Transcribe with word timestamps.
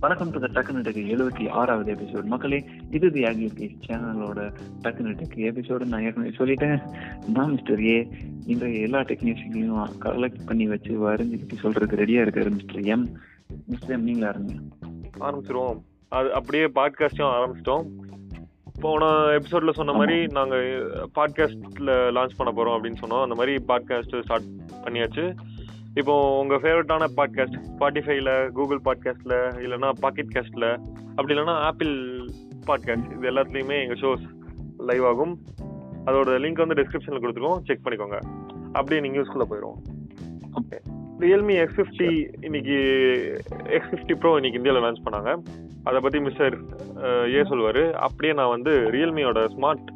வணக்கம் 0.00 0.30
to 0.30 0.38
the 0.38 0.48
டக்குனு 0.52 0.80
tech 0.86 0.98
எழுபத்தி 1.12 1.50
ஆறாவது 1.50 1.94
எபிசோட் 1.94 2.24
மக்களே 2.24 2.64
இது 2.90 3.10
தி 3.10 3.24
ஆகிய 3.24 3.48
சேனலோட 3.86 4.40
டக்குனு 4.82 5.12
டெக் 5.12 5.36
எபிசோடு 5.36 5.84
நான் 5.84 6.02
ஏற்கனவே 6.02 6.34
சொல்லிட்டேன். 6.36 6.82
நான் 7.32 7.50
மிஸ்டர் 7.50 7.82
ஏ 7.84 8.08
இன்றைய 8.46 8.78
எல்லா 8.78 9.00
டெக்னீஷியனையும் 9.00 9.88
கலெக்ட் 10.00 10.46
பண்ணி 10.46 10.66
வச்சு 10.66 10.92
வரைஞ்சிக்கிட்டு 11.08 11.62
சொல்றதுக்கு 11.62 12.00
ரெடியா 12.02 12.24
இருக்காரு 12.26 12.50
மிஸ்டர் 12.50 12.80
எம் 12.80 13.08
மிஸ்டர் 13.66 13.90
எம் 13.90 14.02
நீங்களா 14.02 14.28
இருங்க. 14.28 14.52
ஆரம்பிச்சிருவோம். 15.20 15.80
அது 16.08 16.34
அப்படியே 16.34 16.64
பாட்காஸ்டும் 16.64 17.32
ஆரம்பிச்சிட்டோம். 17.36 17.86
போன 18.80 19.06
எபிசோட்ல 19.38 19.70
சொன்ன 19.70 19.92
மாதிரி 19.92 20.26
நாங்க 20.26 20.56
பாட்காஸ்ட்ல 21.14 21.92
லான்ச் 22.16 22.36
பண்ண 22.36 22.52
போறோம் 22.56 22.76
அப்படின்னு 22.76 23.04
சொன்னோம். 23.04 23.22
அந்த 23.22 23.34
மாதிரி 23.34 23.56
பாட்காஸ்ட் 23.68 24.22
ஸ்டார்ட் 24.22 24.50
பண்ணியாச்சு. 24.84 25.34
இப்போ 26.00 26.14
உங்க 26.40 26.54
ஃபேவரட்டான 26.62 27.04
பாட்காஸ்ட் 27.18 27.54
ஸ்பாட்டிஃபைல 27.68 28.30
கூகுள் 28.56 28.80
பாட்காஸ்ட்ல 28.86 29.34
இல்லைன்னா 29.64 29.90
பாக்கெட் 30.02 30.34
காஸ்ட்ல 30.34 30.66
அப்படி 31.16 31.32
இல்லைன்னா 31.34 31.54
ஆப்பிள் 31.68 31.92
பாட்காஸ்ட் 32.68 33.06
இது 33.14 33.30
எல்லாத்துலயுமே 33.30 33.76
எங்க 33.84 33.96
ஷோஸ் 34.02 34.24
லைவ் 34.88 35.04
ஆகும். 35.10 35.32
அதோட 36.08 36.34
லிங்க் 36.44 36.62
வந்து 36.64 36.78
டிஸ்கிரிப்ஷன்ல 36.80 37.20
கொடுத்துருக்கோம். 37.22 37.62
செக் 37.68 37.84
பண்ணிக்கோங்க. 37.84 38.18
அப்படியே 38.72 39.00
நீங்க 39.04 39.18
யூஸ்குள்ள 39.20 39.46
போயிடும் 39.52 39.78
ஓகே 40.60 40.78
ரியல்மி 41.24 41.56
எக்ஸ் 41.62 41.78
ஃபிஃப்டி 41.78 42.10
இன்னைக்கு 42.46 42.76
எக்ஸ் 43.76 43.90
ஃபிஃப்டி 43.92 44.16
ப்ரோ 44.20 44.34
இன்னைக்கு 44.40 44.60
இந்தியாவில் 44.60 44.84
லான்ச் 44.86 45.04
பண்ணாங்க. 45.06 45.30
அதை 45.88 45.98
பற்றி 46.00 46.20
மிஸ்டர் 46.26 46.56
ஏ 47.38 47.42
சொல்லுவார். 47.52 47.82
அப்படியே 48.06 48.34
நான் 48.40 48.54
வந்து 48.56 48.74
ரியல்மியோட 48.96 49.48
ஸ்மார்ட் 49.56 49.88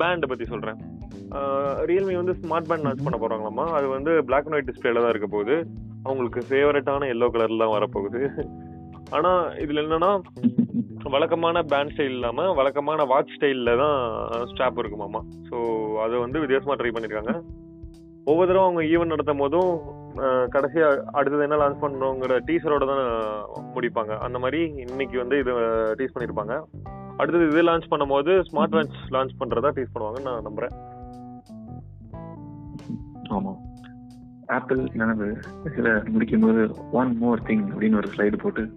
பேண்டை 0.00 0.28
பற்றி 0.28 0.44
சொல்கிறேன் 0.44 0.78
ரியல்மி 1.90 2.14
வந்து 2.20 2.34
ஸ்மார்ட் 2.40 2.68
பேண்ட் 2.70 2.86
லான்ச் 2.86 3.04
பண்ண 3.06 3.18
போறாங்களாமா 3.22 3.64
அது 3.78 3.86
வந்து 3.96 4.12
பிளாக் 4.28 4.46
அண்ட் 4.46 4.56
ஒயிட் 4.58 4.70
டிஸ்பிளேல 4.70 5.02
தான் 5.04 5.12
இருக்க 5.14 5.28
போகுது. 5.36 5.56
அவங்களுக்கு 6.06 6.40
ஃபேவரட்டான 6.48 7.08
எல்லோ 7.14 7.28
கலர்ல 7.34 7.62
தான் 7.64 7.76
வரப்போகுது. 7.76 8.20
ஆனா 9.16 9.32
இதில் 9.64 9.82
என்னன்னா 9.84 10.12
வழக்கமான 11.14 11.62
பேண்ட் 11.70 11.92
ஸ்டைல் 11.94 12.14
இல்லாம 12.18 12.44
வழக்கமான 12.58 13.04
வாட்ச் 13.12 13.34
ஸ்டைலில் 13.36 13.80
தான் 13.82 13.98
ஸ்ட்ராப் 14.50 14.78
இருக்குமாமா 14.82 15.20
ஸோ 15.48 15.56
அதை 16.04 16.16
வந்து 16.24 16.42
வித்தியாசமா 16.42 16.76
ட்ரை 16.80 16.92
பண்ணியிருக்காங்க 16.94 17.34
ஒவ்வொரு 18.30 18.48
தடவை 18.48 18.64
அவங்க 18.66 18.82
ஈவெண்ட் 18.92 19.14
நடத்தும் 19.14 19.42
போதும் 19.42 19.72
கடைசியா 20.54 20.88
அடுத்தது 21.18 21.46
என்ன 21.46 21.58
லான்ச் 21.62 21.82
பண்றோங்கிற 21.84 22.34
டீசரோட 22.48 22.86
தான் 22.90 23.04
முடிப்பாங்க. 23.76 24.12
அந்த 24.26 24.38
மாதிரி 24.44 24.60
இன்னைக்கு 24.84 25.16
வந்து 25.22 25.36
இது 25.42 25.52
டீஸ் 26.00 26.14
பண்ணிருப்பாங்க. 26.14 26.56
அடுத்தது 27.20 27.44
இது 27.48 27.62
லான்ச் 27.68 27.90
பண்ணும்போது 27.92 28.32
ஸ்மார்ட் 28.48 28.76
வாட்ச் 28.76 28.98
லான்ச் 29.16 29.38
பண்றதா 29.40 29.72
டீஸ் 29.78 29.94
பண்ணுவாங்கன்னு 29.94 30.28
நான் 30.28 30.46
நம்புறேன். 30.48 30.74
ஆமா. 33.32 33.56
ஆப்பிள் 34.46 34.88
எனக்கு 34.92 35.40
சில 35.74 36.02
முடிக்கும் 36.10 36.40
போது 36.40 36.74
ஒன் 36.92 37.16
மோர் 37.16 37.42
திங் 37.42 37.64
அப்படின்னு 37.68 37.96
ஒரு 37.96 38.08
ஸ்லைடு 38.16 38.38
போட்டு 38.38 38.72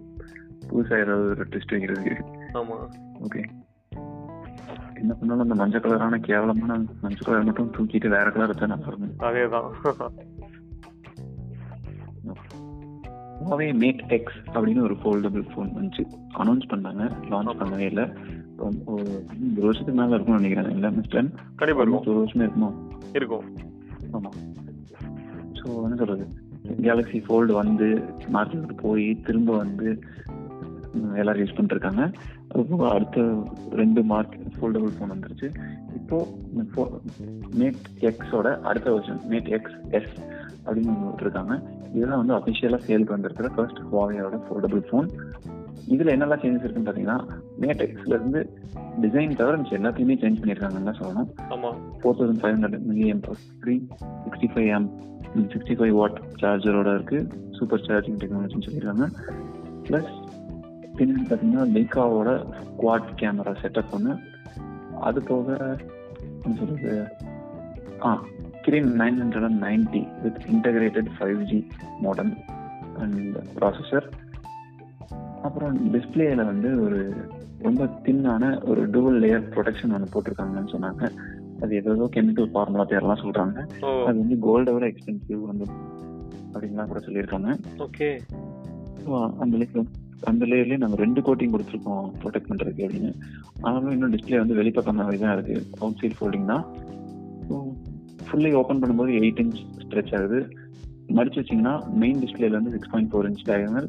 புதுசா 0.68 1.00
ஏதாவது 1.00 1.28
ஒரு 1.28 1.44
டெஸ்ட் 1.44 1.70
வைக்கிறது 1.70 2.24
ஆமா. 2.54 2.88
ஓகே 3.22 3.44
என்ன 4.94 5.14
பண்ணாலும் 5.14 5.42
அந்த 5.42 5.54
மஞ்சள் 5.54 5.80
கலரான 5.80 6.16
கேவலமான 6.16 6.84
மஞ்சள் 7.02 7.24
கலர் 7.24 7.44
மட்டும் 7.44 7.72
தூக்கிட்டு 7.72 8.08
வேற 8.08 8.30
கலர் 8.30 8.50
வச்சா 8.50 8.66
நல்லா 8.66 8.86
இருக்கும். 8.86 9.18
அதேதான். 9.18 9.70
ஹுவாவே 13.44 13.68
மேட் 13.78 14.08
எக்ஸ் 14.08 14.40
அப்படின்னு 14.52 14.80
ஒரு 14.80 14.94
ஃபோல்டபுள் 14.94 15.48
ஃபோன் 15.54 15.70
வந்துச்சு. 15.78 16.04
அனௌன்ஸ் 16.38 16.68
பண்ணாங்க 16.68 17.12
லான்ச் 17.30 17.62
பண்ணவே 17.62 17.78
இல்லை. 17.78 18.12
ஒரு 18.84 19.26
வருஷத்துக்கு 19.54 20.00
மேல 20.00 20.14
இருக்கும்னு 20.14 20.40
நினைக்கிறேன். 20.40 20.70
இல்ல 20.70 20.90
மிஸ்டர் 20.90 21.30
கண்டிப்பா 21.56 21.82
இருக்கும். 21.82 22.14
ஒரு 22.14 22.24
வருஷமே 22.24 22.36
இருக்குமா? 22.36 22.72
இருக்கும். 23.12 23.44
ஆமாம் 24.12 24.38
ஸோ 25.58 25.66
என்ன 25.84 25.96
சொல்றது? 25.96 26.24
கேலக்ஸி 26.82 27.18
ஃபோல்டு 27.26 27.52
வந்து 27.52 27.86
மார்க்கெட்டுக்கு 28.32 28.76
போய் 28.82 29.20
திரும்ப 29.26 29.56
வந்து 29.56 29.88
எல்லாரும் 31.16 31.42
யூஸ் 31.42 31.56
பண்ணிருக்காங்க 31.56 32.02
இருக்காங்க 32.02 32.02
அதுபோக 32.52 32.84
அடுத்த 32.90 33.22
ரெண்டு 33.72 34.02
மார்க் 34.02 34.36
ஃபோல்டபுள் 34.54 34.94
ஃபோன் 34.94 35.12
வந்துருச்சு. 35.14 35.48
இப்போ 35.96 36.18
மேட் 37.58 37.80
எக்ஸோட 38.00 38.60
அடுத்த 38.60 38.92
வருஷன் 38.92 39.20
மேட் 39.28 39.48
எக்ஸ் 39.48 39.76
எஸ் 39.90 40.12
அப்படின்னு 40.66 40.92
ஒன்று 40.92 41.08
விட்டுருக்காங்க 41.08 41.54
இதெல்லாம் 41.94 42.22
வந்து 42.22 42.36
அஃபிஷியலாக 42.38 42.82
சேலுக்கு 42.86 43.16
வந்திருக்கிற 43.16 43.48
ஃபர்ஸ்ட் 43.48 43.82
ஹுவாவையோட 43.86 44.38
ஃபோல்டபுள் 44.46 44.84
ஃபோன் 44.88 45.08
இதுல 45.94 46.12
என்னெல்லாம் 46.16 46.42
சேஞ்சஸ் 46.42 46.64
இருக்குன்னு 46.66 46.88
பாத்தீங்கன்னா 46.88 47.18
மேட் 47.62 47.82
எக்ஸ்ல 47.86 48.16
இருந்து 48.18 48.40
டிசைன் 49.02 49.36
தவிர 49.40 49.56
மிச்சம் 49.60 49.78
எல்லாத்தையுமே 49.78 50.14
சேஞ்ச் 50.22 50.40
பண்ணிருக்காங்கன்னு 50.42 50.88
தான் 50.90 51.00
சொல்லணும். 51.00 51.28
Four 52.00 52.16
thousand 52.18 52.40
five 52.42 52.54
hundred 52.56 52.86
milliamp 52.90 53.20
three 53.62 53.74
sixty 54.24 54.48
five 54.54 54.68
M 54.76 54.88
sixty 55.54 55.74
five 55.80 55.94
watt 56.00 56.18
சார்ஜரோட 56.42 56.94
இருக்கு. 56.94 57.18
சூப்பர் 57.58 57.84
சார்ஜிங் 57.88 58.20
டெக்னாலஜின்னு 58.22 58.66
சொல்லியிருக்காங்க. 58.68 59.08
ப்ளஸ் 59.88 60.12
பின்னாடி 60.98 61.24
பார்த்தீங்கன்னா 61.30 61.66
லைக்காவோட 61.76 62.30
குவாட் 62.82 63.10
கேமரா 63.22 63.54
செட்டப் 63.62 63.94
ஒன்று 63.98 64.14
அது 65.08 65.22
போக 65.22 65.56
சொல்றது? 66.58 66.92
ஆ 68.08 68.10
Kirin 68.64 68.92
nine 69.00 69.18
hundred 69.22 69.46
and 69.48 69.62
ninety 69.64 70.02
with 70.22 70.40
integrated 70.54 71.10
five 71.18 71.40
G 71.50 71.58
model 72.04 72.32
and 73.02 73.36
processor 73.58 74.06
அப்புறம் 75.46 75.74
டிஸ்பிளேல 75.94 76.44
வந்து 76.50 76.70
ஒரு 76.84 77.00
ரொம்ப 77.66 77.84
தின்னான 78.04 78.44
ஒரு 78.70 78.82
டூவல் 78.90 79.18
லேயர் 79.22 79.44
ப்ரொடெக்ஷன் 79.54 79.94
ஒன்று 79.96 80.14
போட்டிருக்காங்கன்னு 80.14 80.72
சொன்னாங்க. 80.74 81.04
அது 81.62 81.74
ஏதோ 81.74 82.08
கெமிக்கல் 82.16 82.50
ஃபார்முலா 82.54 82.86
பேர்லாம் 82.88 83.22
சொல்றாங்க. 83.24 83.58
அது 84.08 84.16
வந்து 84.22 84.36
கோல்டை 84.46 84.72
விட 84.72 84.86
எக்ஸ்பென்சிவ் 84.86 85.44
வந்து 85.50 85.66
அப்படின்லாம் 86.52 86.90
கூட 86.90 87.00
சொல்லியிருக்காங்க. 87.06 87.50
ஓகே. 87.86 88.08
அந்த 89.42 89.54
லேயர் 89.56 89.88
அந்த 90.30 90.42
லேயர்லயே 90.50 90.76
நாங்கள் 90.82 91.00
ரெண்டு 91.04 91.20
கோட்டிங் 91.26 91.54
கொடுத்துருக்கோம் 91.54 92.06
ப்ரொடெக்ட் 92.22 92.48
பண்றதுக்கு 92.50 92.84
அப்படின்னு. 92.86 93.10
ஆனாலும் 93.60 93.90
இன்னும் 93.90 94.12
டிஸ்பிளே 94.12 94.38
வந்து 94.42 94.58
வெளிப்பக்கமாகவே 94.60 95.18
தான் 95.24 95.34
இருக்கு. 95.36 95.56
அவுட் 95.80 95.98
சைட் 96.00 96.18
ஃபோல்டிங் 96.20 96.48
தான் 96.52 96.64
ஃபுல்லி 98.28 98.50
ஓப்பன் 98.60 98.82
பண்ணும்போது 98.82 99.12
எயிட் 99.22 99.42
இன்ச் 99.42 99.60
ஸ்ட்ரெச் 99.82 100.14
ஆகுது. 100.18 100.40
மடிச்சு 101.16 101.40
வச்சிங்கன்னா 101.40 101.74
மெயின் 102.02 102.22
டிஸ்பிளேல 102.22 102.58
வந்து 102.58 102.72
six 102.76 102.92
point 102.92 103.12
four 103.12 103.28
inch 103.30 103.44
diagonal 103.50 103.88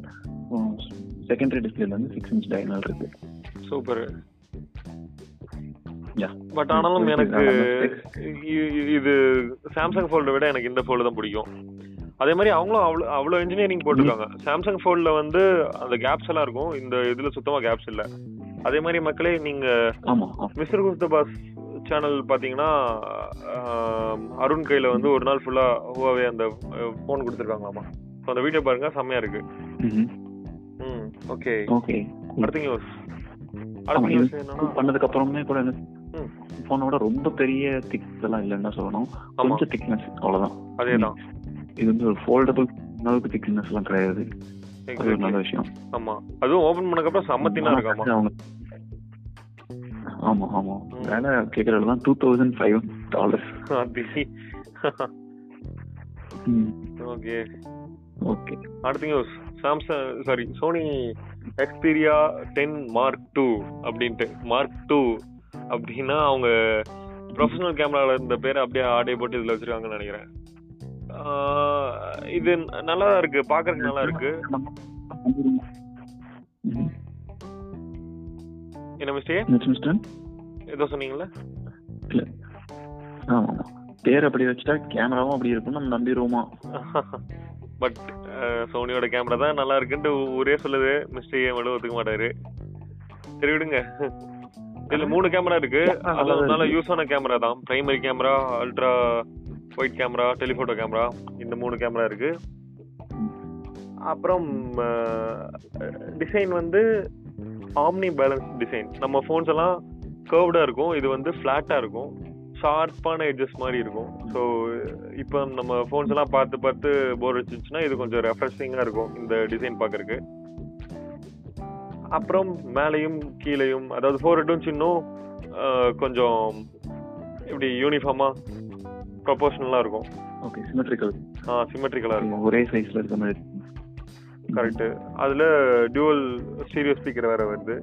secondary 1.30 1.62
டிஸ்பிளேல 1.66 1.96
வந்து 1.98 2.14
சிக்ஸ் 2.16 2.34
இன்ச் 2.34 2.50
டயகனல் 2.54 2.86
இருக்கு. 2.88 3.08
சூப்பர் 3.70 4.02
யா 6.22 6.30
பட் 6.58 6.72
ஆனாலும் 6.76 7.10
எனக்கு 7.16 7.42
இது 8.98 9.14
சாம்சங் 9.76 10.10
ஃபோல்டை 10.12 10.34
விட 10.36 10.46
எனக்கு 10.54 10.72
இந்த 10.72 10.84
ஃபோல்டு 10.86 11.06
தான் 11.08 11.18
பிடிக்கும். 11.20 11.50
அதே 12.24 12.34
மாதிரி 12.38 12.52
அவங்களும் 12.56 12.86
அவ்வளோ 12.86 13.06
அவ்வளோ 13.18 13.40
இன்ஜினியரிங் 13.44 13.84
போட்டிருக்காங்க. 13.86 14.28
சாம்சங் 14.46 14.80
ஃபோல்டில் 14.84 15.18
வந்து 15.20 15.42
அந்த 15.84 15.96
கேப்ஸ் 16.06 16.30
எல்லாம் 16.32 16.46
இருக்கும். 16.48 16.72
இந்த 16.82 16.96
இதில் 17.12 17.36
சுத்தமாக 17.36 17.64
கேப்ஸ் 17.68 17.90
இல்லை. 17.92 18.06
அதே 18.68 18.80
மாதிரி 18.86 19.00
மக்களே 19.08 19.34
நீங்கள் 19.48 20.54
மிஸ்டர் 20.62 20.84
குஸ்தபாஸ் 20.86 21.36
சேனல் 21.90 22.18
பார்த்தீங்கன்னா 22.30 22.70
அருண் 24.46 24.68
கையில் 24.70 24.94
வந்து 24.94 25.10
ஒரு 25.16 25.24
நாள் 25.30 25.44
ஃபுல்லாக 25.44 25.76
ஹுவாவே 25.98 26.26
அந்த 26.32 26.46
ஃபோன் 27.04 27.26
கொடுத்துருக்காங்களாமா. 27.26 27.84
ஸோ 28.24 28.28
அந்த 28.34 28.44
வீடியோ 28.46 28.62
பாருங்க. 28.68 28.90
செம்மையா 28.98 29.22
இருக்கு. 29.24 29.42
ம் 29.90 30.10
ஓகே 30.80 31.54
ஓகே 31.68 31.96
அடுத்த 32.42 32.60
நியூஸ் 32.60 32.88
அடுத்த 33.86 34.08
நியூஸ் 34.08 34.36
என்னன்னா 34.36 34.66
பண்ணதுக்கு 34.76 35.08
அப்புறமே 35.08 35.42
கூட 35.42 35.62
போனோட 36.70 36.98
ரொம்ப 36.98 37.30
பெரிய 37.30 37.80
திக் 37.90 38.02
எல்லாம் 38.22 38.44
இல்லைன்னு 38.44 38.68
சொல்லணும். 38.68 39.10
கொஞ்சம் 39.36 39.70
திக்னஸ் 39.70 40.08
அவ்வளவுதான். 40.10 40.58
அதேதான். 40.78 41.18
இது 41.76 41.86
வந்து 41.86 42.06
ஒரு 42.06 42.18
ஃபோல்டபுள் 42.26 42.68
அளவுக்கு 43.04 43.38
திக்னஸ் 43.38 43.66
எல்லாம் 43.66 43.84
கிடையாது. 43.84 44.28
அது 44.88 45.06
ஒரு 45.06 45.18
நல்ல 45.18 45.38
விஷயம். 45.38 45.66
ஆமா. 45.92 46.20
அதுவும் 46.40 46.64
ஓபன் 46.64 46.86
பண்ணதுக்கு 46.86 47.06
அப்புறம் 47.06 47.30
சம்மத்தினா 47.30 47.74
இருக்காமா? 47.76 48.10
அவங்க 48.10 48.32
ஆமா 50.22 50.48
ஆமா. 50.54 50.76
வேலை 51.02 51.30
கேக்குறது 51.30 51.86
தான் 51.86 52.00
two 52.02 52.16
thousand 52.20 52.56
five 52.58 52.90
dollars 53.10 53.50
okay. 57.00 57.38
Okay. 58.22 58.56
அடுத்த 58.82 59.06
news 59.06 59.34
Samsung 59.62 60.22
sorry 60.22 60.44
Sony 60.60 60.86
Xperia 61.64 62.16
ten 62.54 62.78
Mark 62.90 63.28
two 63.34 63.46
அப்படின்ட்டு. 63.84 64.28
மார்க் 64.44 64.86
டூ 64.88 65.00
அப்படின்னா 65.70 66.18
அவங்க 66.26 66.48
ப்ரொஃபஷனல் 67.36 67.78
கேமரால 67.80 68.14
இருந்த 68.14 68.36
பேரை 68.36 68.64
அப்படியே 68.64 68.92
ஆடை 68.92 69.16
போட்டு 69.16 69.38
இதுல 69.38 69.56
வச்சிருக்காங்கன்னு 69.56 69.96
நினைக்கிறேன். 69.98 70.28
இது 72.38 72.52
நல்லா 72.82 73.18
இருக்கு. 73.18 73.40
பாக்குறதுக்கு 73.50 73.88
நல்லா 73.90 74.02
இருக்கு. 74.02 74.32
என்ன 78.98 79.14
மிஸ்டேக் 79.14 80.02
ஏதோ 80.68 80.84
சொன்னீங்களா 80.84 81.28
இல்ல. 82.08 82.24
பேர் 84.02 84.26
அப்படி 84.26 84.46
வச்சுட்டா 84.46 84.76
கேமராவும் 84.94 85.32
அப்படி 85.32 85.50
இருக்கும் 85.50 85.78
நம்ம 85.78 85.98
நம்பிடுவோமா? 85.98 86.42
பட் 87.82 88.00
சோனியோட 88.72 89.06
கேமரா 89.14 89.38
தான் 89.44 89.60
நல்லா 89.62 89.76
இருக்குன்ட்டு 89.80 90.12
ஊரே 90.38 90.56
சொல்லுது 90.64 90.94
மிஸ்டர் 91.16 91.42
ஏ 91.44 91.52
மட்டும் 91.58 91.76
ஒத்துக்க 91.76 91.96
மாட்டாரு. 92.00 92.30
சரி 93.40 93.52
விடுங்க. 93.54 93.80
இதுல 94.90 95.08
மூணு 95.14 95.28
கேமரா 95.34 95.58
இருக்கு. 95.62 95.84
அதனால 96.20 96.66
யூஸ் 96.74 96.92
ஆன 96.94 97.06
கேமரா 97.12 97.38
தான். 97.46 97.58
Primary 97.70 98.00
camera 98.06 98.36
ultra 98.62 98.92
wide 99.80 99.98
camera 100.02 100.28
telephoto 100.42 100.76
camera 100.80 101.06
இந்த 101.44 101.56
மூணு 101.64 101.76
கேமரா 101.82 102.06
இருக்கு. 102.10 102.32
அப்புறம் 104.12 104.48
டிசைன் 106.22 106.52
வந்து 106.60 106.82
ஆம்னி 107.84 108.10
பேலன்ஸ் 108.20 108.48
டிசைன் 108.62 108.90
நம்ம 109.04 109.22
ஃபோன்ஸ் 109.26 109.52
எல்லாம் 109.54 109.76
கர்வ்டாக 110.32 110.66
இருக்கும். 110.68 110.94
இது 111.00 111.08
வந்து 111.16 111.30
ஃப்ளாட்டாக 111.40 111.82
இருக்கும். 111.84 112.12
ஷார்ப்பான 112.62 113.26
எட்ஜஸ் 113.32 113.60
மாதிரி 113.62 113.78
இருக்கும். 113.84 114.12
ஸோ 114.34 114.42
இப்போ 115.24 115.40
நம்ம 115.60 115.80
ஃபோன்ஸ் 115.90 116.14
எல்லாம் 116.14 116.34
பார்த்து 116.36 116.58
பார்த்து 116.66 116.90
போர் 117.22 117.40
வச்சுச்சுன்னா 117.40 117.82
இது 117.88 118.02
கொஞ்சம் 118.02 118.24
ரெஃப்ரெஷிங்காக 118.28 118.86
இருக்கும் 118.86 119.14
இந்த 119.22 119.36
டிசைன் 119.54 119.80
பார்க்கறக்கு 119.82 120.18
அப்புறம் 122.18 122.50
மேலேயும் 122.78 123.20
கீழேயும் 123.44 123.88
அதாவது 123.98 124.22
ஃபோர் 124.24 124.40
ஹெட்டும் 124.42 124.66
சின்னும் 124.68 125.00
கொஞ்சம் 126.04 126.42
இப்படி 127.50 127.70
யூனிஃபார்மாக 127.84 128.34
ப்ரொபோஷனலாக 129.28 129.84
இருக்கும். 129.84 130.08
ஓகே 130.48 130.62
சிமெட்ரிக்கல் 130.70 131.14
சிமெட்ரிக்கலாக 131.72 132.20
இருக்கும். 132.20 132.46
ஒரே 132.50 132.62
சைஸ்ல 132.72 133.02
இருக்க 133.02 133.18
மாதிரி 133.24 133.44
கரெக்ட் 134.58 134.86
அதுல 135.24 135.44
டியூவல் 135.96 136.24
ஸ்டீரியோ 136.70 136.96
ஸ்பீக்கர் 137.00 137.32
வேற 137.32 137.44
வருது. 137.52 137.76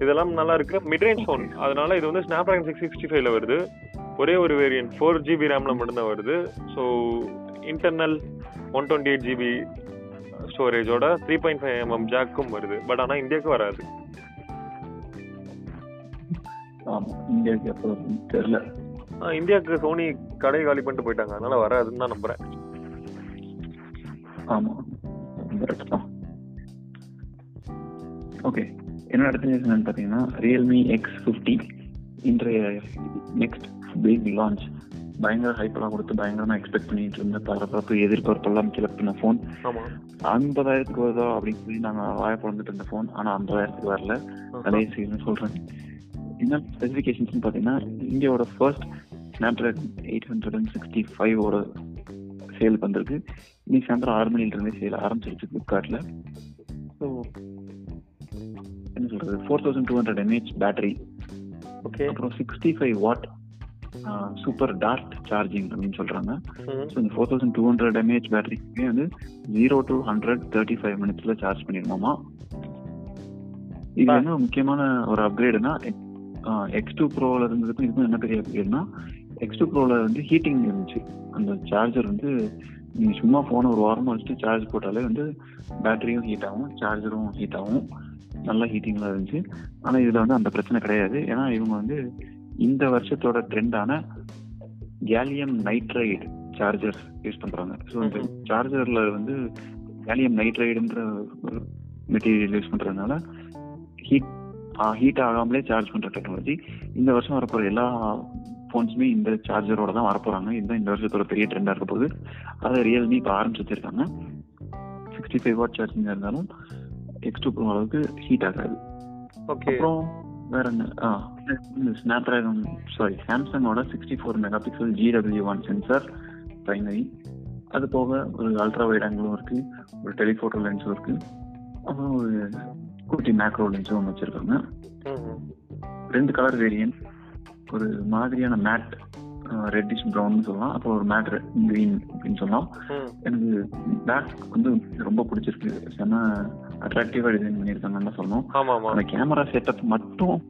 இதெல்லாம் 0.00 0.32
நல்லா 0.32 0.54
இருக்கு. 0.54 0.80
மிட்ரேஞ்ச் 0.90 1.24
ஃபோன் 1.26 1.48
அதனால 1.56 1.96
இது 1.96 2.12
வந்து 2.12 2.28
ஸ்னாப் 2.28 2.48
ட்ராகன் 2.48 2.64
சிக்ஸ் 2.64 2.82
சிக்ஸ்டி 2.82 3.08
ஃபைவ்ல 3.10 3.30
வருது. 3.38 3.66
ஒரே 4.18 4.36
ஒரு 4.36 4.54
வேரியன்ட் 4.60 4.92
ஃபோர் 4.98 5.20
ஜிபி 5.22 5.46
ரேம்ல 5.46 5.74
மட்டும்தான் 5.74 6.10
வருது. 6.14 6.50
So 6.74 6.82
internal 7.60 8.20
one 8.72 8.86
twenty 8.86 9.12
eight 9.12 9.26
GB 9.28 9.50
ஸ்டோரேஜோட 10.52 11.04
three 11.26 11.36
point 11.38 11.62
five 11.62 11.78
mm 11.84 12.08
ஜாக்கும் 12.08 12.54
வருது. 12.56 12.86
பட் 12.86 13.00
ஆனால் 13.00 13.18
இந்தியாவுக்கு 13.18 13.48
வராது. 13.48 13.82
தெரியல. 18.32 18.58
ஆ, 19.22 19.32
இந்தியாவுக்கு 19.32 19.78
சோனி 19.78 20.16
கடை 20.38 20.62
காலி 20.62 20.80
பண்ணிட்டு 20.80 21.12
போயிட்டாங்க. 21.12 21.34
அதனால 21.34 21.66
வராதுன்னு 21.66 21.96
தான் 21.96 22.10
நம்புறேன். 22.10 22.42
ஆமா. 24.46 24.72
ஓகே 28.42 28.64
என்னோட 29.14 29.28
அடுத்த 29.28 29.48
நியூஸ் 29.48 29.64
என்னன்னு 29.64 29.86
பார்த்தீங்கன்னா 29.86 30.22
ரியல்மி 30.44 30.80
எக்ஸ் 30.94 31.18
ஃபிஃப்டி 31.22 31.54
இன்றைய 32.22 32.60
நெக்ஸ்ட் 33.42 33.66
பிக் 34.04 34.28
லான்ச் 34.38 34.64
பயங்கர 35.20 35.52
ஹைப்பெல்லாம் 35.58 35.92
கொடுத்து 35.92 36.14
பயங்கரமா 36.20 36.54
எக்ஸ்பெக்ட் 36.58 36.88
பண்ணிட்டு 36.88 37.20
இருந்த 37.20 37.38
பரபரப்பு 37.40 37.94
எதிர்பார்ப்பெல்லாம் 38.06 38.72
கிளப்பின 38.76 39.14
ஃபோன் 39.18 39.38
ஆமா. 39.68 39.82
ஐம்பதாயிரத்துக்கு 40.32 41.04
வருதோ 41.04 41.26
அப்படின்னு 41.34 41.60
சொல்லி 41.60 41.80
நாங்கள் 41.80 42.16
வாய 42.18 42.34
பிறந்துட்டு 42.36 42.72
இருந்த 42.72 42.86
ஃபோன் 42.90 43.08
ஆனால் 43.12 43.34
ஐம்பதாயிரத்துக்கு 43.36 43.92
வரல. 43.92 44.14
அதே 44.62 44.80
சீசன் 44.94 45.24
சொல்கிறேன் 45.26 45.54
என்ன 46.40 46.60
ஸ்பெசிஃபிகேஷன்ஸ்னு 46.72 47.42
பார்த்தீங்கன்னா 47.42 47.76
இந்தியாவோட 48.08 48.46
first 48.54 48.86
Snapdragon 49.60 49.92
eight 50.10 50.28
hundred 50.30 50.56
and 50.58 50.72
sixty 50.74 51.02
ஃபைவோட 51.12 51.56
sale 52.58 52.82
வந்திருக்கு. 52.82 53.16
இன்னைக்கு 53.66 53.86
சாயந்தரம் 53.88 54.16
ஆறு 54.16 54.30
மணிலிருந்தே 54.30 54.74
சேல் 54.80 55.00
ஆரம்பிச்சிருச்சு 55.00 55.48
ஃப்ளிப்கார்ட்டில் 55.50 56.00
ஸோ 56.98 57.06
என்ன 59.24 59.32
சொல்கிறது 59.32 59.46
four 59.46 59.64
thousand 59.64 59.88
two 59.90 59.96
hundred 59.98 60.20
mAh 60.24 60.52
battery 60.62 60.92
okay 61.88 62.04
அப்புறம் 62.10 62.34
sixty 62.38 62.70
five 62.78 62.96
watt 63.06 63.24
super 64.42 64.72
dart 64.84 65.12
charging 65.28 65.68
அப்படின்னு 65.72 65.98
சொல்கிறாங்க 65.98 66.32
ஸோ 66.92 66.96
இந்த 67.02 67.10
four 67.14 67.28
thousand 67.32 67.54
two 67.58 67.64
hundred 67.68 67.98
mAh 68.02 68.30
பேட்டரிக்கு 68.34 68.86
வந்து 68.90 69.04
zero 69.56 69.76
to 69.90 69.96
hundred 70.08 70.42
thirty 70.54 70.76
five 70.80 70.96
மினிட்ஸில் 71.02 71.38
சார்ஜ் 71.42 71.64
பண்ணிடணுமா 71.66 72.12
இது. 73.96 74.06
என்ன 74.20 74.36
முக்கியமான 74.44 74.80
ஒரு 75.12 75.22
அப்கிரேடுனா 75.28 75.72
எக்ஸ் 76.78 76.96
டூ 77.00 77.04
ப்ரோவில் 77.16 77.46
இருந்ததுக்கும் 77.48 77.86
இதுக்கும் 77.86 78.08
என்ன 78.08 78.18
பெரிய 78.24 78.38
அப்கிரேட்னா 78.42 78.80
எக்ஸ் 79.44 79.60
டூ 79.60 79.66
ப்ரோவில் 79.72 80.02
வந்து 80.06 80.22
ஹீட்டிங் 80.30 80.62
இருந்துச்சு. 80.68 81.00
அந்த 81.36 81.52
சார்ஜர் 81.70 82.10
வந்து 82.12 82.30
நீங்கள் 82.96 83.20
சும்மா 83.20 83.38
ஃபோனை 83.46 83.68
ஒரு 83.74 83.82
வாரமாக 83.86 84.12
வச்சுட்டு 84.14 84.42
சார்ஜ் 84.42 84.66
போட்டாலே 84.72 85.04
வந்து 85.08 85.24
பேட்டரியும் 85.84 86.26
ஹீட் 86.28 86.46
ஆகும் 86.48 86.68
சார்ஜரும் 86.80 87.30
ஹீட் 87.38 87.56
ஆகும். 87.60 87.86
நல்லா 88.48 88.66
ஹீட்டிங்லாம் 88.72 89.12
இருந்துச்சு. 89.12 89.40
ஆனால் 89.82 90.02
இதில் 90.04 90.22
வந்து 90.22 90.38
அந்த 90.38 90.50
பிரச்சனை 90.50 90.80
கிடையாது. 90.80 91.18
ஏன்னா 91.32 91.44
இவங்க 91.56 91.74
வந்து 91.74 91.98
இந்த 92.66 92.84
வருஷத்தோட 92.88 93.38
ட்ரெண்டான 93.52 94.00
கேலியம் 95.12 95.54
நைட்ரைடு 95.68 96.26
சார்ஜர் 96.58 96.98
யூஸ் 97.22 97.40
பண்றாங்க. 97.40 97.74
ஸோ 97.92 97.96
இந்த. 98.06 98.20
சார்ஜர்ல 98.50 99.00
வந்து 99.10 99.34
கேலியம் 100.06 100.38
நைட்ரைடுன்ற 100.38 101.02
ஒரு 101.46 101.58
மெட்டீரியல் 102.14 102.56
யூஸ் 102.56 102.72
பண்றதுனால 102.72 103.12
ஹீட் 104.08 104.30
ஹீட் 105.00 105.20
ஆகாமலே 105.26 105.60
சார்ஜ் 105.68 105.92
பண்ற 105.92 106.08
டெக்னாலஜி 106.14 106.54
இந்த 107.00 107.10
வருஷம் 107.12 107.36
வரப்போற 107.38 107.64
எல்லா 107.70 107.86
ஃபோன்ஸுமே 108.70 109.06
இந்த 109.16 109.30
சார்ஜரோட 109.48 109.90
தான் 109.96 110.08
வரப்போறாங்க. 110.10 110.50
இதுதான் 110.58 110.80
இந்த 110.80 110.90
வருஷத்தோட 110.92 111.24
பெரிய 111.32 111.44
ட்ரெண்டா 111.50 111.72
இருக்க 111.74 111.86
போகுது. 111.92 112.06
அதை 112.66 112.78
ரியல்மி 112.88 113.16
இப்போ 113.20 113.32
ஆரம்பிச்சு 113.36 113.62
வச்சிருக்காங்க. 113.64 114.04
சிக்ஸ்டி 115.14 115.40
ஃபைவ் 115.42 115.58
வாட் 115.60 115.76
சார்ஜிங் 115.78 116.08
இருந்தாலும் 116.10 116.48
எக்ஸ் 117.28 117.44
டூ 117.44 117.52
ப்ரோ 117.56 117.70
அளவுக்கு 117.72 118.00
ஹீட் 118.26 118.46
ஆகாது. 118.48 118.76
ஓகே 119.52 119.70
அப்புறம் 119.72 120.00
வேற 120.54 120.64
என்ன? 120.70 120.86
ஆ 121.06 121.08
snap 122.00 122.26
dragon 122.26 122.62
sorry 122.96 123.16
சாம்சங்கோட 123.28 123.82
sixty 123.92 124.16
four 124.20 124.40
megapixel 124.66 124.94
GW 125.00 125.44
one 125.52 125.62
sensor 125.68 126.06
primary 126.66 127.02
அது 127.76 127.86
போக 127.94 128.18
ஒரு 128.38 128.50
அல்ட்ரா 128.64 128.84
வைட் 128.90 129.06
ஆங்கிளும் 129.06 129.36
இருக்கு 129.36 129.58
ஒரு 130.04 130.12
டெலிஃபோட்டோ 130.20 130.58
லென்ஸும் 130.66 130.92
இருக்கு. 130.94 131.14
அப்புறம் 131.88 132.14
ஒரு 132.20 132.34
குட்டி 133.06 133.32
மேக்ரோ 133.40 133.66
லென்ஸும் 133.72 133.98
ஒன்று 133.98 134.12
வச்சிருக்காங்க. 134.12 134.54
ரெண்டு 136.16 136.32
கலர் 136.36 136.58
வேரியன்ட் 136.62 136.98
ஒரு 137.74 137.88
மாதிரியான 138.12 138.56
மேட் 138.66 138.92
ரெட்டிஷ் 139.62 140.04
ப்ரௌன் 140.04 140.40
சொல்லலாம். 140.40 140.72
அப்புறம் 140.72 140.98
ஒரு 140.98 141.20
மேட் 141.20 141.40
கிரீன் 141.66 142.02
அப்படின்னு 142.18 142.36
சொல்லலாம். 142.36 142.74
எனக்கு 143.22 143.68
பேக் 144.06 144.46
வந்து 144.50 144.82
ரொம்ப 144.98 145.26
பிடிச்சிருக்கு. 145.32 145.90
செம 145.96 146.32
அட்ராக்டிவா 146.80 147.28
டிசைன் 147.28 147.54
பண்ணியிருக்காங்கன்னு 147.54 148.12
சொல்லணும். 148.16 148.46
அந்த 148.88 149.16
கேமரா 149.16 149.44
செட்டப் 149.44 149.82
மட்டும் 149.82 150.42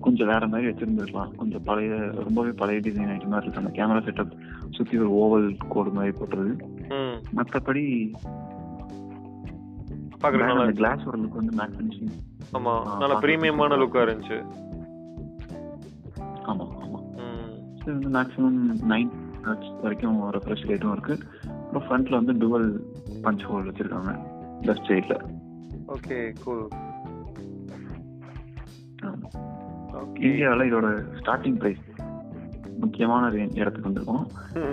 கொஞ்சம் 0.00 0.26
வேற 0.26 0.48
மாதிரி 0.48 0.70
வச்சிருந்துருக்கலாம். 0.70 1.34
கொஞ்சம் 1.34 1.62
பழைய 1.62 1.94
ரொம்பவே 1.94 2.50
பழைய 2.50 2.80
டிசைன் 2.80 3.08
ஆயிட்ட 3.08 3.28
மாதிரி 3.28 3.50
இருக்கு 3.50 3.60
அந்த 3.60 3.70
கேமரா 3.70 4.02
செட்டப் 4.02 4.32
சுத்தி 4.70 4.98
ஒரு 4.98 5.10
ஓவல் 5.10 5.56
கோடு 5.68 5.90
மாதிரி 5.90 6.16
போட்டுறது. 6.16 6.62
ம். 6.88 7.38
மற்றபடி. 7.38 8.10
கிளாஸ் 10.72 11.04
ஒரு 11.04 11.18
லுக் 11.18 11.28
வந்து 11.28 11.56
மேட் 11.56 11.70
ஃபினிஷிங் 11.70 12.08
ஆமா. 12.52 12.96
நல்ல 12.98 13.18
பிரீமியமான 13.18 13.76
லுக்கா 13.76 13.78
இருந்துச்சு. 13.78 14.44
இது 17.86 18.10
வந்து 18.10 18.10
மேக்ஸிமம் 18.18 18.60
நைன் 18.88 19.10
வரைக்கும் 19.82 20.32
ரெஃப்ரெஷ் 20.32 20.66
ரேட்டும் 20.66 20.92
இருக்கு. 20.92 21.18
அப்புறம் 21.48 21.84
ஃப்ரண்ட்ல 21.86 22.24
வந்து 22.24 22.32
டுவல் 22.32 22.68
பஞ்ச் 23.22 23.44
ஹோல் 23.48 23.66
வச்சிருக்காங்க. 23.68 24.12
லெஃப்ட் 24.62 24.88
சைட்ல 24.88 25.14
ஓகே 25.94 26.18
கூல் 26.44 26.68
ஓகே 29.92 30.22
இந்தியாவில் 30.22 30.72
இதோட 30.72 30.86
ஸ்டார்டிங் 31.18 31.58
ப்ரைஸ் 31.62 31.82
முக்கியமான 32.80 33.24
இடத்துக்கு 33.54 33.90
வந்திருக்கோம். 33.90 34.24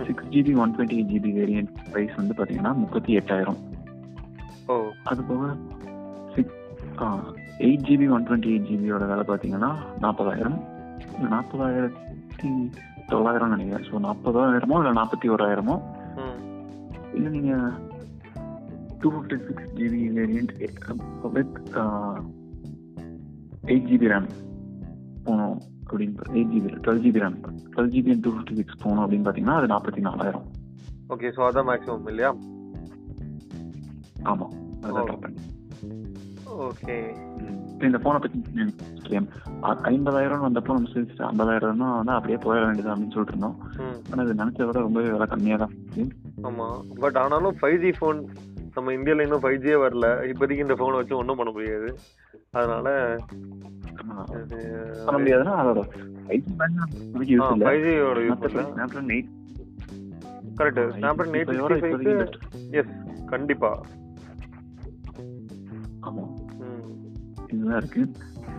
Six 0.05 0.29
GB 0.29 0.55
one 0.57 0.75
twenty 0.75 0.95
eight 0.97 1.11
GB 1.13 1.31
variant 1.39 1.73
price 1.91 2.15
வந்து 2.15 2.33
பார்த்தீங்கன்னா 2.37 2.75
முப்பத்தி 2.75 3.17
எட்டாயிரம். 3.17 3.59
ஓ. 4.67 4.77
அது 5.03 5.23
போக 5.23 5.53
six 6.35 6.57
eight 7.59 7.85
GB 7.89 8.09
one 8.09 8.27
twenty 8.27 8.51
eight 8.53 8.69
ஜிபியோட 8.71 9.03
விலை 9.09 9.25
பார்த்தீங்கன்னா 9.27 9.71
நாற்பதாயிரம். 9.99 10.57
நாற்பதாயிரத்தி 11.31 12.49
தொள்ளாயிரம் 13.13 13.53
நினைக்கிறேன். 13.55 13.87
ஸோ 13.89 14.01
நாற்பதாயிரமோ 14.07 14.77
இல்லை 14.81 14.93
நாற்பத்தி 14.99 15.29
ஓராயிரமோ? 15.35 15.75
இல்லை 17.15 17.29
நீங்கள் 17.37 17.65
two 19.01 19.09
fifty 19.13 19.37
six 19.47 19.71
GB 19.79 20.01
variant 20.17 20.53
with 21.35 21.57
eight 23.71 23.89
GB 23.91 24.09
RAM 24.13 24.29
போகணும் 25.25 25.57
அப்படின்னு 25.83 26.27
eight 26.37 26.53
GB 26.53 26.69
twelve 26.85 27.03
GB 27.05 27.21
RAM 27.23 27.37
twelve 27.73 27.91
GB 27.95 28.15
two 28.25 28.31
fifty 28.35 28.55
six 28.59 28.81
போகணும் 28.83 29.03
அப்படின்னு 29.03 29.25
பார்த்தீங்கன்னா 29.27 29.57
அது 29.59 29.71
நாற்பத்தி 29.73 30.03
நாலாயிரம். 30.07 30.45
ஓகே 31.13 31.29
ஸோ 31.37 31.41
அதான் 31.47 31.69
மேக்ஸிமம் 31.69 32.09
இல்லையா? 32.13 32.31
ஆமாம் 34.31 34.53
பண்ணி. 35.23 35.41
ஓகே 36.67 36.95
இப்போ 37.39 37.60
இந்த 37.83 37.99
ஃபோனை 38.01 38.19
பற்றி 38.19 38.39
ஐம்பதாயிரம் 39.89 40.45
வந்தப்போ 40.45 40.75
நம்ம 40.75 40.91
சிரிச்சு 40.93 41.23
ஐம்பதாயிரம் 41.27 41.81
தான் 41.81 42.15
அப்படியே 42.15 42.37
போயிட 42.43 42.63
வேண்டியது 42.65 42.91
அப்படின்னு 42.91 43.15
சொல்லிட்டு 43.15 43.35
இருந்தோம் 43.35 43.57
ஆனால் 44.09 44.25
இது 44.25 44.39
நினச்சத 44.41 44.67
விட 44.69 44.79
ரொம்பவே 44.79 45.11
விலை 45.11 45.27
கம்மியாக 45.27 45.59
தான் 45.63 45.73
இருந்துச்சு. 45.73 46.05
ஆமா. 46.47 46.67
பட் 47.01 47.17
ஆனாலும் 47.17 47.57
ஃபைவ் 47.59 47.79
ஜி 47.83 47.91
ஃபோன் 47.97 48.19
நம்ம 48.75 48.91
இந்தியால 48.97 49.25
இன்னும் 49.25 49.43
ஃபைவ் 49.43 49.61
ஜியே 49.63 49.77
வரல. 49.81 50.07
இப்போதைக்கு 50.29 50.65
இந்த 50.65 50.77
ஃபோனை 50.79 50.99
வச்சு 50.99 51.17
ஒன்றும் 51.17 51.39
பண்ண 51.39 51.51
முடியாது. 51.51 51.89
அதனால. 52.53 52.87
பண்ண 55.05 55.17
முடியாதுன்னா 55.17 55.55
அதோட 55.61 55.81
five 56.27 57.81
ஜியோட 57.85 58.19
use 58.21 58.45
correct 60.57 60.79
Snapdragon 60.95 61.35
eight 61.35 61.51
sixty 61.83 62.13
yes 62.79 62.93
கண்டிப்பா. 63.25 63.71
ஆமாம் 66.01 66.31
ம். 66.61 66.93
இதுதான் 67.51 67.77
இருக்கு. 67.77 68.01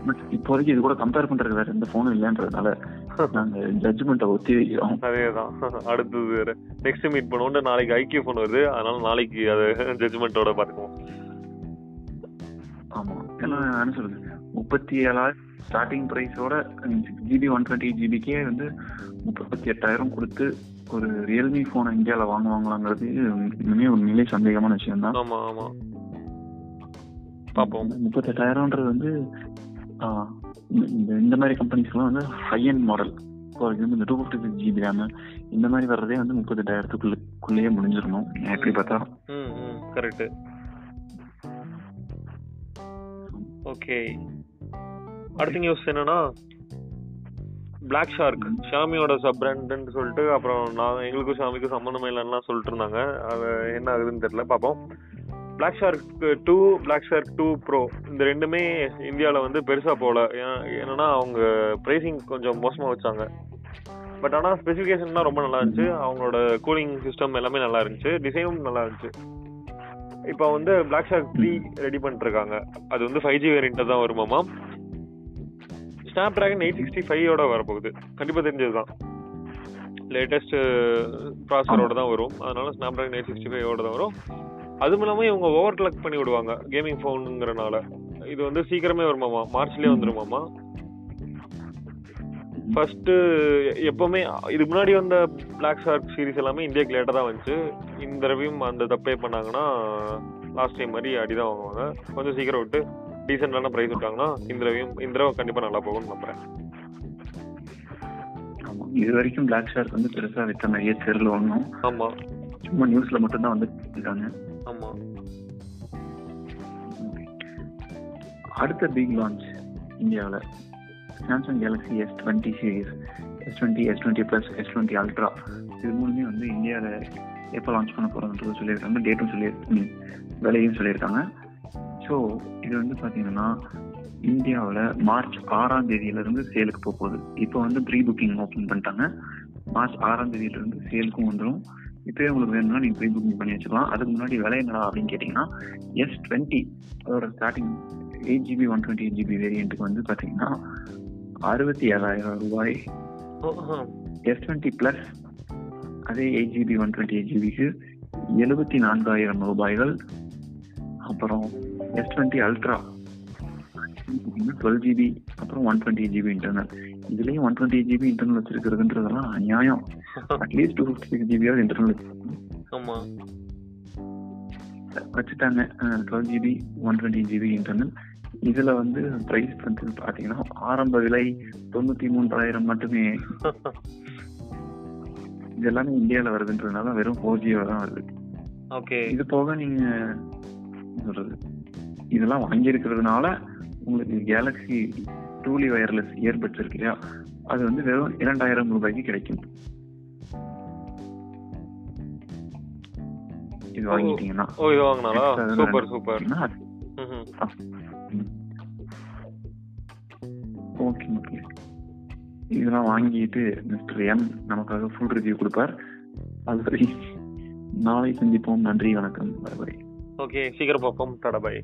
பட் 0.07 0.23
இப்போதைக்கு 0.31 0.73
இது 0.75 0.81
கூட 0.81 0.95
கம்பேர் 0.95 1.31
பண்றது 1.31 1.55
வேற 1.55 1.73
எந்த 1.73 1.87
ஃபோனும் 1.91 2.15
இல்லைன்றதுனால 2.15 2.71
நாங்க 3.33 3.57
ஜட்ஜ்மெண்ட்டை 3.83 4.27
ஒத்தி 4.27 4.53
வைக்கிறோம். 4.55 4.95
அதேதான். 5.03 5.51
அடுத்தது 5.93 6.55
நெக்ஸ்ட் 6.83 7.13
மீட் 7.13 7.31
பண்ணுவோம் 7.33 7.63
நாளைக்கு 7.63 7.95
ஐக்கிய 7.95 8.23
ஃபோன் 8.23 8.41
வருது. 8.41 8.63
அதனால 8.71 9.01
நாளைக்கு 9.01 9.51
அது 9.51 9.67
ஜட்ஜ்மெண்ட்டோட 10.01 10.53
பார்த்துக்குவோம். 10.59 10.95
ஆமா. 12.91 13.15
ஏன்னா 13.39 13.59
என்ன 13.77 13.95
சொல்றது? 13.95 14.19
முப்பத்தி 14.53 14.97
ஏழாயிரம் 15.07 15.39
ஸ்டார்டிங் 15.67 16.07
ப்ரைஸோட 16.11 16.55
சிக்ஸ் 16.99 17.25
ஜிபி 17.29 17.49
ஒன் 17.51 17.65
டுவெண்ட்டி 17.69 17.91
ஜிபிக்கே 18.01 18.45
வந்து 18.45 18.67
முப்பத்தி 19.25 19.71
எட்டாயிரம் 19.71 20.15
கொடுத்து 20.15 20.47
ஒரு 20.91 21.09
ரியல்மி 21.27 21.63
ஃபோனை 21.69 21.93
இந்தியாவில் 21.93 22.31
வாங்குவாங்களாங்கிறது 22.31 23.07
ஒரு 23.91 24.03
நிலை 24.03 24.25
சந்தேகமான 24.33 24.73
விஷயம் 24.73 25.01
தான் 25.01 25.17
ஆமா 25.17 25.39
ஆமா. 25.49 25.67
பார்ப்போம். 27.53 27.91
முப்பத்தெட்டாயிரம்ன்றது 28.07 28.85
வந்து 28.85 29.27
இந்த- 30.69 31.19
இந்த 31.19 31.37
மாதிரி 31.37 31.65
கம்பெனிஸ்லாம் 31.65 32.03
வந்து 32.03 32.25
high 32.25 32.69
end 32.69 32.85
model 32.85 33.15
for 33.59 33.75
example 33.75 33.93
இந்த 33.93 34.05
two 34.05 34.23
fifty 34.23 34.41
six 34.41 34.57
GB 34.57 34.83
RAM 34.83 35.09
இந்த 35.51 35.69
மாதிரி 35.69 35.93
வர்றதே 35.93 36.17
வந்து 36.17 36.35
முப்பத்தெட்டாயிரத்துக்குள்ளேயே 36.35 37.71
முடிஞ்சிடணும். 37.71 38.53
எப்படி 38.53 38.71
பார்த்தா 38.71 39.07
கரெக்ட் 39.95 40.31
ஓகே 43.65 44.19
அடுத்த 45.37 45.59
நியூஸ் 45.59 45.87
என்னன்னா 45.87 46.31
பிளாக் 47.89 48.15
ஷார்க் 48.17 48.51
ஷாமியோட 48.71 49.19
சப் 49.19 49.37
பிராண்ட்னு 49.41 49.91
சொல்லிட்டு 49.91 50.33
அப்புறம் 50.33 50.73
நான் 50.73 51.03
எங்களுக்கும் 51.03 51.39
ஷாமிக்கும் 51.39 51.75
சம்மந்தமே 51.75 52.07
இல்லைன்னா 52.07 52.39
சொல்லிட்டு 52.41 52.71
இருந்தாங்க. 52.71 53.19
அது 53.19 53.73
என்ன 53.75 53.93
ஆகுதுன்னு 53.93 54.25
தெரியல 54.25 54.43
பார்ப்போம். 54.43 54.93
Black 55.59 55.79
Shark 55.81 56.13
two 56.49 56.57
Black 56.85 57.09
Shark 57.09 57.33
two 57.39 57.47
pro 57.67 57.81
இந்த 58.11 58.23
ரெண்டுமே 58.31 58.63
இந்தியாவில் 59.11 59.45
வந்து 59.47 59.61
பெருசாக 59.69 59.97
போகல. 60.03 60.21
ஏன்னா 60.41 60.55
என்னன்னா 60.81 61.07
அவங்க 61.19 61.41
ப்ரைஸிங் 61.87 62.21
கொஞ்சம் 62.33 62.59
மோசமாக 62.65 62.93
வச்சாங்க. 62.95 63.25
பட் 64.23 64.35
ஆனால் 64.39 64.59
ஸ்பெசிஃபிகேஷன்லாம் 64.63 65.29
ரொம்ப 65.29 65.41
நல்லா 65.45 65.61
இருந்துச்சு. 65.61 65.87
அவங்களோட 66.07 66.39
கூலிங் 66.67 66.93
சிஸ்டம் 67.07 67.39
எல்லாமே 67.41 67.63
நல்லா 67.67 67.81
இருந்துச்சு. 67.85 68.13
டிசைனும் 68.27 68.67
நல்லா 68.69 68.83
இருந்துச்சு. 68.85 69.13
இப்போ 70.33 70.45
வந்து 70.57 70.73
பிளாக் 70.91 71.09
ஷார்க் 71.11 71.33
த்ரீ 71.39 71.51
ரெடி 71.85 71.99
பண்ணிட்டுருக்காங்க. 72.03 72.57
அது 72.93 73.03
வந்து 73.09 73.23
ஃபைவ் 73.25 73.41
ஜி 73.45 73.49
வேரியண்ட்டாக 73.57 73.91
தான் 73.93 74.05
வருமாமா 74.05 74.41
ஸ்னாப் 76.11 76.37
ட்ராகன் 76.37 76.63
எயிட் 76.65 76.79
சிக்ஸ்டி 76.81 77.03
ஃபைவோட 77.09 77.43
வரப்போகுது. 77.55 77.91
கண்டிப்பாக 78.19 78.45
தெரிஞ்சது 78.49 78.75
தான் 78.79 78.91
லேட்டஸ்ட் 80.15 80.57
ப்ராசரோட 81.51 81.93
uh, 81.93 81.99
தான் 82.01 82.11
வரும். 82.15 82.35
அதனால 82.47 82.67
ஸ்னாப் 82.77 82.97
ட்ராகன் 82.97 83.17
எயிட் 83.19 83.31
சிக்ஸ்டி 83.31 83.53
ஃபைவோட 83.53 83.81
தான் 83.87 83.97
வரும். 83.99 84.15
அதுவும் 84.83 85.05
இல்லாமல் 85.05 85.29
இவங்க 85.31 85.49
ஓவர் 85.59 85.79
கிளக் 85.81 86.03
பண்ணி 86.05 86.19
விடுவாங்க 86.21 86.53
கேமிங் 86.73 87.01
ஃபோனுங்கிறனால 87.03 87.77
இது 88.33 88.41
வந்து 88.49 88.63
சீக்கிரமே 88.71 89.05
வருமாமா 89.09 89.43
மார்ச்லேயே 89.55 89.95
வந்துருமாமா 89.95 90.41
ஃபர்ஸ்ட் 92.75 93.11
எப்பவுமே 93.91 94.21
இதுக்கு 94.53 94.69
முன்னாடி 94.73 94.93
வந்த 94.99 95.17
பிளாக் 95.59 95.83
ஷார்க் 95.85 96.13
சீரிஸ் 96.15 96.39
எல்லாமே 96.43 96.67
இந்தியாவுக்கு 96.67 96.95
லேட்டாக 96.95 97.15
தான் 97.17 97.27
வந்துச்சு. 97.29 97.57
இந்த 98.05 98.21
தடவையும் 98.23 98.61
அந்த 98.69 98.85
தப்பே 98.93 99.15
பண்ணாங்கன்னா 99.25 99.65
லாஸ்ட் 100.59 100.79
டைம் 100.79 100.95
மாதிரி 100.97 101.11
அடி 101.23 101.35
தான் 101.41 101.51
வாங்குவாங்க. 101.51 101.83
கொஞ்சம் 102.15 102.37
சீக்கிரம் 102.39 102.63
விட்டு 102.63 102.81
டீசெண்டான 103.27 103.73
ப்ரைஸ் 103.75 103.93
விட்டாங்கன்னா 103.95 104.29
இந்த 104.51 104.61
தடவையும் 104.63 104.95
இந்த 105.05 105.13
தடவை 105.17 105.35
கண்டிப்பாக 105.41 105.65
நல்லா 105.67 105.83
போகும்னு 105.87 106.13
நம்புறேன். 106.15 106.41
இது 109.03 109.13
வரைக்கும் 109.19 109.49
பிளாக் 109.51 109.73
ஷார்க் 109.75 109.97
வந்து 109.99 110.15
பெருசா 110.17 110.47
வித்த 110.53 110.73
மாதிரியே 110.73 110.95
தெரியல 111.07 111.35
ஒன்றும் 111.37 111.67
ஆமா. 111.91 112.09
சும்மா 112.69 112.87
நியூஸ்ல 112.93 113.21
மட்டும் 113.25 113.45
தான் 113.47 113.55
வந்து 113.57 113.69
இருக்காங்க. 113.95 114.27
ஆமா. 114.71 114.91
அடுத்த 118.63 118.87
பிக் 118.87 119.15
லான்ச் 119.19 119.45
இந்தியாவில். 119.99 120.45
Samsung 121.29 121.61
Galaxy 121.63 121.97
S 122.05 122.15
twenty 122.21 122.53
series 122.61 122.93
S 123.39 123.59
twenty 123.59 123.85
S 123.91 124.01
twenty 124.03 124.25
plus 124.31 124.49
S 124.57 124.71
twenty 124.73 124.97
ultra 125.03 125.29
இது 125.77 125.93
மூணுமே 125.93 126.25
வந்து 126.31 126.47
இந்தியாவில் 126.47 127.07
எப்போ 127.53 127.69
லான்ச் 127.73 127.95
பண்ண 127.95 128.07
போகிறோன்றது 128.13 128.59
சொல்லியிருக்காங்க. 128.61 129.01
டேட்டும் 129.07 129.33
சொல்லி 129.33 129.49
மீன் 129.69 129.91
விலையும் 130.41 130.75
சொல்லியிருக்காங்க. 130.75 131.23
ஸோ 132.07 132.15
இது 132.63 132.75
வந்து 132.77 132.95
பார்த்தீங்கன்னா 132.95 133.47
இந்தியாவில் 134.21 134.95
மார்ச் 134.95 135.39
ஆறாம் 135.47 135.89
தேதியிலேருந்து 135.89 136.43
சேலுக்கு 136.55 136.81
போக 136.81 136.97
போகுது. 136.99 137.19
இப்போ 137.35 137.61
வந்து 137.61 137.83
ப்ரீ 137.83 138.01
புக்கிங் 138.03 138.37
ஓப்பன் 138.37 138.67
பண்ணிட்டாங்க. 138.67 139.07
மார்ச் 139.73 139.97
ஆறாம் 140.11 140.33
தேதியிலேருந்து 140.33 140.81
சேலுக்கும் 140.91 141.31
வந்துடும் 141.31 141.63
இப்போயே 142.09 142.29
உங்களுக்கு 142.33 142.55
வேணும்னா 142.57 142.81
நீங்கள் 142.85 142.99
ப்ரீ 143.01 143.09
புக்கிங் 143.15 143.39
பண்ணி 143.41 143.55
வச்சுக்கலாம். 143.55 143.91
அதுக்கு 143.93 144.13
முன்னாடி 144.13 144.37
விலை 144.45 144.59
என்னடா 144.63 144.83
அப்படின்னு 144.89 145.13
கேட்டிங்கன்னா 145.13 145.45
எஸ் 146.03 146.19
டுவெண்ட்டி 146.27 146.61
அதோட 147.05 147.27
starting 147.35 147.73
eight 148.31 148.47
GB 148.49 148.67
one 148.75 148.83
twenty 148.85 149.05
eight 149.07 149.19
GB 149.21 149.37
வேரியண்ட்டுக்கு 149.45 149.89
வந்து 149.89 150.03
பார்த்தீங்கன்னா 150.09 150.51
அறுபத்தி 151.53 151.87
ஏழாயிரம் 151.95 152.39
ரூபாய். 152.43 152.75
எஸ் 154.31 154.43
டுவெண்ட்டி 154.45 154.73
ப்ளஸ் 154.81 155.03
அதே 156.11 156.27
eight 156.39 156.55
GB 156.57 156.77
one 156.85 156.95
twenty 156.97 157.17
eight 157.19 157.33
ஜிபிக்கு 157.33 157.69
எழுபத்தி 158.45 158.79
நான்காயிரம் 158.87 159.45
ரூபாய்கள். 159.51 159.95
அப்புறம் 161.11 161.47
S 162.01 162.13
twenty 162.15 162.41
ultra 162.47 162.79
twelve 164.61 164.81
GB 164.85 165.07
அப்புறம் 165.41 165.65
ஒன் 165.71 165.81
டுவெண்ட்டி 165.83 166.07
ஜிபி 166.15 166.31
இன்டர்னல் 166.37 166.71
இதுலேயும் 167.13 167.45
ஒன் 167.47 167.57
டுவெண்ட்டி 167.59 167.81
ஜிபி 167.91 168.07
இன்டர்னல் 168.13 168.41
வச்சிருக்கிறதுன்றதெல்லாம் 168.41 169.31
நியாயம் 169.47 169.83
at least 170.15 170.75
two 170.75 170.85
fifty 170.85 171.05
six 171.05 171.27
ஜிபியாவது 171.27 171.63
internal 171.63 171.97
ஆமா. 172.71 172.97
வச்சுட்டாங்க. 175.13 175.61
Twelve 175.81 176.31
GB 176.33 176.61
one 176.83 176.97
twenty 176.97 177.25
GB 177.27 177.59
internal 177.59 177.93
இதுல 178.43 178.75
வந்து 178.75 179.01
பிரைஸ் 179.27 179.57
வந்து 179.65 179.87
பாத்தீங்கன்னா 179.89 180.41
ஆரம்ப 180.49 181.01
விலை 181.01 181.43
தொண்ணூத்தி 181.73 182.09
மூன்றாயிரம் 182.09 182.65
மட்டுமே. 182.65 183.13
இது 185.57 185.67
எல்லாமே 185.67 185.99
இந்தியால 185.99 186.33
வருதுன்றதுனால 186.35 186.95
வெறும் 186.95 187.17
ஃபோர் 187.17 187.39
ஜியோ 187.39 187.65
தான் 187.65 187.89
வருது. 187.89 188.03
ஓகே. 188.71 189.11
இது 189.11 189.27
போக 189.27 189.55
நீங்க 189.55 189.83
என்ன 189.85 191.03
சொல்றது? 191.05 191.37
இதெல்லாம் 192.09 192.41
வாங்கி 192.41 192.71
இருக்கிறதுனால 192.71 193.41
உங்களுக்கு 193.85 194.17
கேலக்ஸி 194.17 194.93
டூலி 195.43 195.69
வயர்லெஸ் 195.69 196.15
இயர்பட்ஸ் 196.15 196.59
இருக்கு 196.59 196.79
இல்லையா? 196.79 196.99
அது 197.45 197.65
வந்து 197.65 197.83
வெறும் 197.83 198.19
இரண்டாயிரம் 198.19 198.69
ரூபாய்க்கு 198.69 199.03
கிடைக்கும். 199.03 199.45
இது 203.73 203.87
வாங்கிட்டீங்கன்னா 203.91 204.47
ஓ 204.57 204.71
இது 204.73 204.83
வாங்கினாலா 204.83 205.25
சூப்பர் 205.57 205.89
சூப்பர். 205.89 206.25
ஓகே 210.83 211.07
ஓகே 211.17 211.39
இதெல்லாம் 212.49 212.89
வாங்கிட்டு 212.89 213.43
மிஸ்டர் 213.65 214.03
எம் 214.05 214.25
நமக்காக 214.49 214.89
ஃபுல் 214.89 215.13
ரிவ்யூ 215.13 215.35
கொடுப்பார் 215.37 215.73
அதுவரை 216.45 216.83
நாளை 217.81 218.11
சந்திப்போம் 218.13 218.61
நன்றி 218.61 218.91
வணக்கம் 218.95 219.31
பை 219.61 219.75
ஓகே 220.19 220.43
சீக்கிரம் 220.59 220.83
பார்ப்போம் 220.83 221.15
டாடா 221.21 221.39
பாய் 221.39 221.61